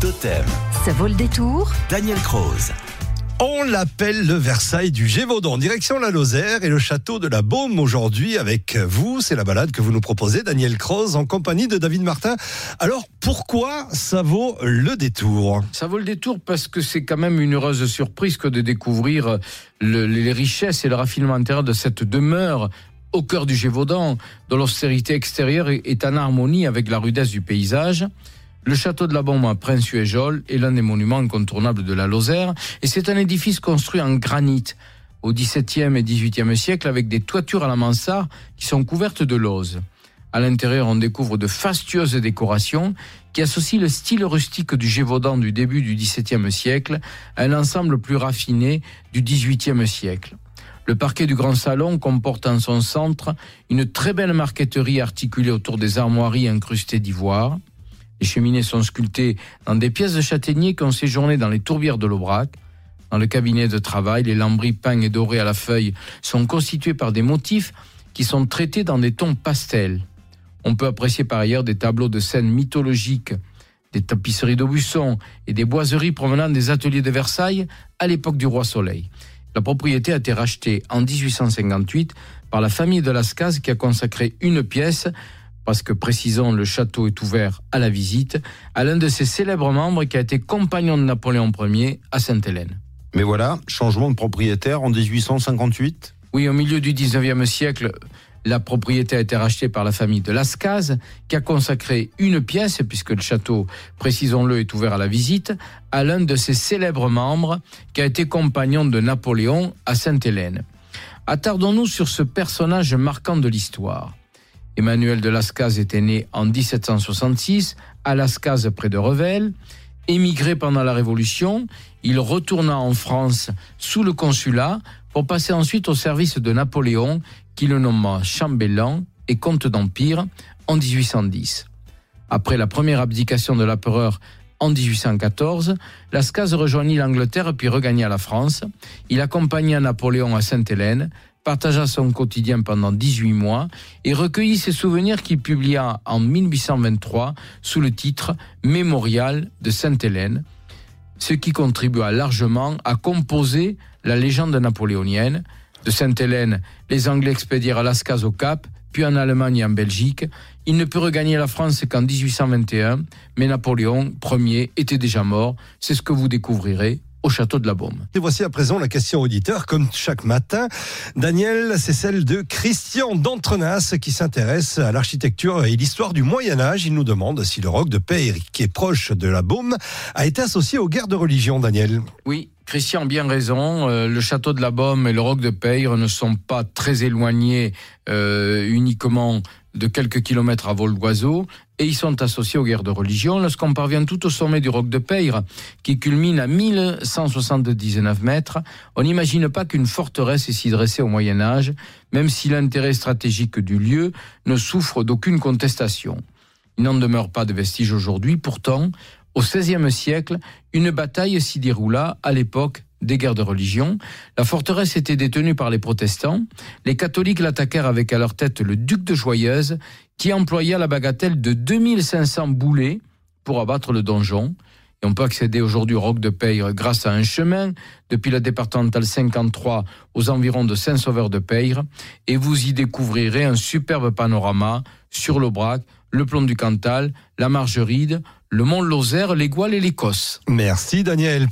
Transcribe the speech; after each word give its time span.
Totem. 0.00 0.44
Ça 0.84 0.92
vaut 0.92 1.06
le 1.08 1.14
détour 1.14 1.70
Daniel 1.90 2.18
Croze. 2.20 2.72
On 3.42 3.62
l'appelle 3.64 4.26
le 4.26 4.34
Versailles 4.34 4.90
du 4.90 5.06
Gévaudan, 5.08 5.56
direction 5.58 5.98
la 5.98 6.10
Lozère 6.10 6.62
et 6.62 6.68
le 6.68 6.78
château 6.78 7.18
de 7.18 7.26
la 7.28 7.42
Baume 7.42 7.78
aujourd'hui 7.78 8.36
avec 8.38 8.76
vous. 8.76 9.20
C'est 9.20 9.34
la 9.34 9.44
balade 9.44 9.70
que 9.70 9.80
vous 9.82 9.92
nous 9.92 10.00
proposez, 10.00 10.42
Daniel 10.42 10.76
Croze, 10.78 11.16
en 11.16 11.24
compagnie 11.26 11.68
de 11.68 11.78
David 11.78 12.02
Martin. 12.02 12.36
Alors, 12.78 13.04
pourquoi 13.20 13.88
ça 13.92 14.22
vaut 14.22 14.56
le 14.62 14.96
détour? 14.96 15.62
Ça 15.72 15.86
vaut 15.86 15.98
le 15.98 16.04
détour 16.04 16.38
parce 16.38 16.68
que 16.68 16.80
c'est 16.80 17.04
quand 17.04 17.16
même 17.18 17.40
une 17.40 17.54
heureuse 17.54 17.84
surprise 17.86 18.36
que 18.36 18.48
de 18.48 18.60
découvrir 18.60 19.38
le- 19.80 20.06
les 20.06 20.32
richesses 20.32 20.84
et 20.84 20.88
le 20.88 20.96
raffinement 20.96 21.34
intérieur 21.34 21.64
de 21.64 21.72
cette 21.72 22.04
demeure 22.04 22.70
au 23.12 23.22
cœur 23.22 23.44
du 23.46 23.56
Gévaudan, 23.56 24.18
dont 24.48 24.56
l'austérité 24.56 25.14
extérieure 25.14 25.68
est- 25.70 25.82
est 25.84 26.04
en 26.04 26.16
harmonie 26.16 26.66
avec 26.66 26.88
la 26.88 26.98
rudesse 26.98 27.30
du 27.30 27.40
paysage. 27.40 28.06
Le 28.64 28.74
château 28.74 29.06
de 29.06 29.14
la 29.14 29.22
Bombe 29.22 29.46
à 29.46 29.54
Prince-Huéjol 29.54 30.42
est 30.48 30.58
l'un 30.58 30.72
des 30.72 30.82
monuments 30.82 31.18
incontournables 31.18 31.82
de 31.82 31.94
la 31.94 32.06
Lozère 32.06 32.52
et 32.82 32.86
c'est 32.86 33.08
un 33.08 33.16
édifice 33.16 33.58
construit 33.58 34.02
en 34.02 34.16
granit 34.16 34.64
au 35.22 35.32
XVIIe 35.32 35.96
et 35.96 36.02
XVIIIe 36.02 36.56
siècle 36.56 36.86
avec 36.86 37.08
des 37.08 37.20
toitures 37.20 37.64
à 37.64 37.68
la 37.68 37.76
mansarde 37.76 38.28
qui 38.58 38.66
sont 38.66 38.84
couvertes 38.84 39.22
de 39.22 39.34
lauze. 39.34 39.80
À 40.32 40.40
l'intérieur, 40.40 40.86
on 40.88 40.96
découvre 40.96 41.38
de 41.38 41.46
fastueuses 41.46 42.14
décorations 42.14 42.94
qui 43.32 43.40
associent 43.40 43.80
le 43.80 43.88
style 43.88 44.24
rustique 44.26 44.74
du 44.74 44.88
Gévaudan 44.88 45.38
du 45.38 45.52
début 45.52 45.80
du 45.80 45.94
XVIIe 45.94 46.52
siècle 46.52 47.00
à 47.36 47.44
un 47.44 47.52
ensemble 47.54 47.98
plus 47.98 48.16
raffiné 48.16 48.82
du 49.14 49.22
XVIIIe 49.22 49.88
siècle. 49.88 50.36
Le 50.86 50.96
parquet 50.96 51.26
du 51.26 51.34
grand 51.34 51.54
salon 51.54 51.98
comporte 51.98 52.46
en 52.46 52.60
son 52.60 52.82
centre 52.82 53.34
une 53.70 53.90
très 53.90 54.12
belle 54.12 54.34
marqueterie 54.34 55.00
articulée 55.00 55.50
autour 55.50 55.78
des 55.78 55.98
armoiries 55.98 56.48
incrustées 56.48 57.00
d'ivoire. 57.00 57.58
Les 58.20 58.26
cheminées 58.26 58.62
sont 58.62 58.82
sculptées 58.82 59.36
dans 59.64 59.74
des 59.74 59.90
pièces 59.90 60.14
de 60.14 60.20
châtaignier 60.20 60.74
qui 60.74 60.82
ont 60.82 60.92
séjourné 60.92 61.36
dans 61.36 61.48
les 61.48 61.60
tourbières 61.60 61.98
de 61.98 62.06
l'Aubrac. 62.06 62.50
Dans 63.10 63.18
le 63.18 63.26
cabinet 63.26 63.66
de 63.66 63.78
travail, 63.78 64.22
les 64.24 64.34
lambris 64.34 64.72
peints 64.72 65.00
et 65.00 65.08
dorés 65.08 65.40
à 65.40 65.44
la 65.44 65.54
feuille 65.54 65.94
sont 66.22 66.46
constitués 66.46 66.94
par 66.94 67.12
des 67.12 67.22
motifs 67.22 67.72
qui 68.12 68.24
sont 68.24 68.46
traités 68.46 68.84
dans 68.84 68.98
des 68.98 69.12
tons 69.12 69.34
pastels. 69.34 70.04
On 70.64 70.76
peut 70.76 70.86
apprécier 70.86 71.24
par 71.24 71.38
ailleurs 71.38 71.64
des 71.64 71.76
tableaux 71.76 72.08
de 72.08 72.20
scènes 72.20 72.50
mythologiques, 72.50 73.32
des 73.92 74.02
tapisseries 74.02 74.56
d'Aubusson 74.56 75.18
et 75.46 75.52
des 75.52 75.64
boiseries 75.64 76.12
provenant 76.12 76.48
des 76.48 76.70
ateliers 76.70 77.02
de 77.02 77.10
Versailles 77.10 77.66
à 77.98 78.06
l'époque 78.06 78.36
du 78.36 78.46
roi 78.46 78.64
Soleil. 78.64 79.08
La 79.54 79.62
propriété 79.62 80.12
a 80.12 80.16
été 80.16 80.32
rachetée 80.32 80.82
en 80.90 81.00
1858 81.00 82.12
par 82.50 82.60
la 82.60 82.68
famille 82.68 83.02
de 83.02 83.10
Lascaz 83.10 83.58
qui 83.60 83.70
a 83.70 83.74
consacré 83.74 84.36
une 84.40 84.62
pièce, 84.62 85.08
parce 85.70 85.84
que 85.84 85.92
précisons 85.92 86.50
le 86.50 86.64
château 86.64 87.06
est 87.06 87.22
ouvert 87.22 87.62
à 87.70 87.78
la 87.78 87.90
visite, 87.90 88.42
à 88.74 88.82
l'un 88.82 88.96
de 88.96 89.06
ses 89.06 89.24
célèbres 89.24 89.70
membres 89.70 90.02
qui 90.02 90.16
a 90.16 90.20
été 90.20 90.40
compagnon 90.40 90.98
de 90.98 91.04
Napoléon 91.04 91.52
Ier 91.60 92.00
à 92.10 92.18
Sainte-Hélène. 92.18 92.80
Mais 93.14 93.22
voilà, 93.22 93.60
changement 93.68 94.10
de 94.10 94.16
propriétaire 94.16 94.82
en 94.82 94.90
1858. 94.90 96.16
Oui, 96.32 96.48
au 96.48 96.52
milieu 96.52 96.80
du 96.80 96.92
19e 96.92 97.46
siècle, 97.46 97.92
la 98.44 98.58
propriété 98.58 99.14
a 99.14 99.20
été 99.20 99.36
rachetée 99.36 99.68
par 99.68 99.84
la 99.84 99.92
famille 99.92 100.22
de 100.22 100.32
Lascaz, 100.32 100.98
qui 101.28 101.36
a 101.36 101.40
consacré 101.40 102.10
une 102.18 102.40
pièce, 102.40 102.80
puisque 102.88 103.10
le 103.10 103.22
château, 103.22 103.68
précisons-le, 104.00 104.58
est 104.58 104.74
ouvert 104.74 104.94
à 104.94 104.98
la 104.98 105.06
visite, 105.06 105.52
à 105.92 106.02
l'un 106.02 106.18
de 106.18 106.34
ses 106.34 106.54
célèbres 106.54 107.08
membres, 107.08 107.60
qui 107.92 108.00
a 108.00 108.06
été 108.06 108.26
compagnon 108.26 108.84
de 108.84 108.98
Napoléon 108.98 109.72
à 109.86 109.94
Sainte-Hélène. 109.94 110.64
Attardons-nous 111.28 111.86
sur 111.86 112.08
ce 112.08 112.24
personnage 112.24 112.96
marquant 112.96 113.36
de 113.36 113.46
l'histoire. 113.46 114.16
Emmanuel 114.76 115.20
de 115.20 115.28
Lascaz 115.28 115.78
était 115.78 116.00
né 116.00 116.26
en 116.32 116.46
1766 116.46 117.76
à 118.04 118.14
Lascaz 118.14 118.70
près 118.74 118.88
de 118.88 118.98
Revel. 118.98 119.52
Émigré 120.08 120.56
pendant 120.56 120.82
la 120.82 120.92
Révolution, 120.92 121.66
il 122.02 122.18
retourna 122.18 122.78
en 122.78 122.94
France 122.94 123.50
sous 123.78 124.02
le 124.02 124.12
consulat 124.12 124.80
pour 125.12 125.26
passer 125.26 125.52
ensuite 125.52 125.88
au 125.88 125.94
service 125.94 126.38
de 126.38 126.52
Napoléon 126.52 127.20
qui 127.54 127.66
le 127.66 127.78
nomma 127.78 128.22
chambellan 128.22 129.04
et 129.28 129.36
comte 129.36 129.66
d'Empire 129.66 130.26
en 130.66 130.76
1810. 130.76 131.66
Après 132.30 132.56
la 132.56 132.66
première 132.66 133.00
abdication 133.00 133.56
de 133.56 133.64
l'empereur 133.64 134.20
en 134.60 134.70
1814, 134.70 135.76
Lascaz 136.12 136.54
rejoignit 136.54 136.96
l'Angleterre 136.96 137.54
puis 137.54 137.68
regagna 137.68 138.08
la 138.08 138.18
France. 138.18 138.62
Il 139.08 139.20
accompagna 139.20 139.80
Napoléon 139.80 140.36
à 140.36 140.42
Sainte-Hélène, 140.42 141.10
partagea 141.44 141.86
son 141.86 142.10
quotidien 142.12 142.60
pendant 142.60 142.92
18 142.92 143.32
mois 143.32 143.68
et 144.04 144.12
recueillit 144.12 144.58
ses 144.58 144.72
souvenirs 144.72 145.22
qu'il 145.22 145.38
publia 145.38 146.00
en 146.04 146.20
1823 146.20 147.34
sous 147.62 147.80
le 147.80 147.90
titre 147.90 148.36
Mémorial 148.64 149.50
de 149.62 149.70
Sainte-Hélène, 149.70 150.44
ce 151.18 151.34
qui 151.34 151.52
contribua 151.52 152.12
largement 152.12 152.76
à 152.84 152.96
composer 152.96 153.76
la 154.04 154.16
légende 154.16 154.56
napoléonienne. 154.56 155.44
De 155.84 155.90
Sainte-Hélène, 155.90 156.60
les 156.90 157.08
Anglais 157.08 157.32
expédièrent 157.32 157.82
Lascaz 157.82 158.24
au 158.24 158.32
Cap, 158.32 158.66
puis 158.92 159.04
en 159.04 159.16
Allemagne 159.16 159.58
et 159.58 159.64
en 159.64 159.70
Belgique. 159.70 160.26
Il 160.66 160.76
ne 160.76 160.84
put 160.84 160.98
regagner 160.98 161.36
la 161.36 161.46
France 161.46 161.84
qu'en 161.88 162.02
1821, 162.02 163.00
mais 163.38 163.46
Napoléon 163.46 164.12
Ier 164.30 164.72
était 164.76 164.98
déjà 164.98 165.24
mort. 165.24 165.56
C'est 165.78 165.94
ce 165.94 166.02
que 166.02 166.12
vous 166.12 166.28
découvrirez 166.28 167.00
au 167.22 167.28
château 167.28 167.58
de 167.58 167.66
la 167.66 167.74
Baume. 167.74 168.06
Et 168.14 168.18
voici 168.18 168.44
à 168.44 168.50
présent 168.50 168.78
la 168.78 168.88
question 168.88 169.20
auditeur, 169.20 169.66
comme 169.66 169.88
chaque 169.92 170.24
matin. 170.24 170.68
Daniel, 171.16 171.74
c'est 171.78 171.92
celle 171.92 172.24
de 172.24 172.42
Christian 172.42 173.14
d'Entrenas 173.14 173.96
qui 174.00 174.12
s'intéresse 174.12 174.78
à 174.78 174.92
l'architecture 174.92 175.64
et 175.64 175.76
l'histoire 175.76 176.12
du 176.12 176.22
Moyen-Âge. 176.22 176.86
Il 176.86 176.94
nous 176.94 177.04
demande 177.04 177.42
si 177.44 177.60
le 177.60 177.68
roc 177.68 177.88
de 177.88 177.98
Peyre, 177.98 178.36
qui 178.52 178.62
est 178.62 178.72
proche 178.72 179.12
de 179.12 179.28
la 179.28 179.42
Baume, 179.42 179.76
a 180.14 180.26
été 180.26 180.42
associé 180.42 180.78
aux 180.78 180.88
guerres 180.88 181.08
de 181.08 181.16
religion, 181.16 181.60
Daniel. 181.60 182.00
Oui, 182.26 182.50
Christian 182.66 183.04
bien 183.04 183.26
raison. 183.26 183.88
Euh, 183.88 184.08
le 184.08 184.20
château 184.20 184.52
de 184.52 184.60
la 184.60 184.70
Baume 184.70 185.06
et 185.06 185.12
le 185.12 185.20
roc 185.20 185.40
de 185.40 185.50
Peyre 185.50 185.96
ne 185.96 186.06
sont 186.06 186.36
pas 186.36 186.64
très 186.64 187.02
éloignés 187.02 187.72
euh, 188.08 188.68
uniquement 188.68 189.42
de 189.74 189.86
quelques 189.86 190.22
kilomètres 190.22 190.68
à 190.68 190.72
vol 190.72 190.98
d'oiseau 190.98 191.46
et 191.80 191.86
ils 191.86 191.94
sont 191.94 192.20
associés 192.20 192.58
aux 192.58 192.64
guerres 192.64 192.82
de 192.82 192.90
religion. 192.90 193.38
Lorsqu'on 193.38 193.72
parvient 193.72 194.04
tout 194.04 194.26
au 194.26 194.30
sommet 194.30 194.60
du 194.60 194.68
roc 194.68 194.90
de 194.90 194.98
Peyre, 194.98 195.42
qui 195.82 195.98
culmine 195.98 196.38
à 196.38 196.46
1179 196.46 198.22
mètres, 198.22 198.58
on 198.96 199.02
n'imagine 199.02 199.48
pas 199.48 199.64
qu'une 199.64 199.86
forteresse 199.86 200.50
est 200.50 200.52
s'y 200.52 200.68
dressée 200.68 201.00
au 201.00 201.08
Moyen 201.08 201.40
Âge, 201.40 201.72
même 202.12 202.28
si 202.28 202.50
l'intérêt 202.50 202.92
stratégique 202.92 203.58
du 203.58 203.78
lieu 203.78 204.12
ne 204.44 204.56
souffre 204.56 205.04
d'aucune 205.04 205.40
contestation. 205.40 206.18
Il 206.76 206.84
n'en 206.84 206.94
demeure 206.94 207.30
pas 207.30 207.46
de 207.46 207.54
vestiges 207.54 207.92
aujourd'hui, 207.92 208.36
pourtant, 208.36 208.90
au 209.34 209.40
XVIe 209.40 209.90
siècle, 209.90 210.38
une 210.74 210.90
bataille 210.90 211.40
s'y 211.40 211.60
déroula 211.60 212.18
à 212.22 212.32
l'époque 212.32 212.84
des 213.02 213.18
guerres 213.18 213.34
de 213.34 213.42
religion. 213.42 213.98
La 214.36 214.44
forteresse 214.44 214.96
était 214.96 215.16
détenue 215.16 215.54
par 215.54 215.70
les 215.70 215.78
protestants. 215.78 216.42
Les 216.84 216.96
catholiques 216.96 217.40
l'attaquèrent 217.40 217.86
avec 217.86 218.12
à 218.12 218.18
leur 218.18 218.34
tête 218.34 218.60
le 218.60 218.76
duc 218.76 219.04
de 219.04 219.14
Joyeuse, 219.14 219.78
qui 220.18 220.32
employa 220.32 220.78
la 220.78 220.86
bagatelle 220.86 221.40
de 221.40 221.52
2500 221.52 222.48
boulets 222.48 223.00
pour 223.44 223.60
abattre 223.60 223.92
le 223.92 224.02
donjon. 224.02 224.54
Et 225.02 225.06
on 225.06 225.14
peut 225.14 225.22
accéder 225.22 225.62
aujourd'hui 225.62 225.96
au 225.96 226.00
roc 226.00 226.20
de 226.20 226.28
Peyre 226.28 226.74
grâce 226.74 227.06
à 227.06 227.12
un 227.12 227.22
chemin 227.22 227.72
depuis 228.10 228.30
la 228.30 228.40
départementale 228.40 229.06
53 229.06 229.84
aux 230.12 230.28
environs 230.28 230.64
de 230.64 230.74
Saint-Sauveur 230.74 231.30
de 231.30 231.38
Peyre. 231.38 231.84
Et 232.26 232.36
vous 232.36 232.66
y 232.66 232.74
découvrirez 232.74 233.44
un 233.44 233.56
superbe 233.56 234.10
panorama 234.10 234.82
sur 235.08 235.40
l'Aubrac, 235.40 235.82
le 236.10 236.26
plomb 236.26 236.42
du 236.42 236.54
Cantal, 236.54 237.14
la 237.38 237.48
Margeride, 237.48 238.22
le 238.50 238.64
mont 238.64 238.82
Lozère, 238.82 239.34
les 239.34 239.48
Gouales 239.48 239.74
et 239.74 239.80
l'Écosse. 239.80 240.40
Merci, 240.48 241.02
Daniel. 241.02 241.48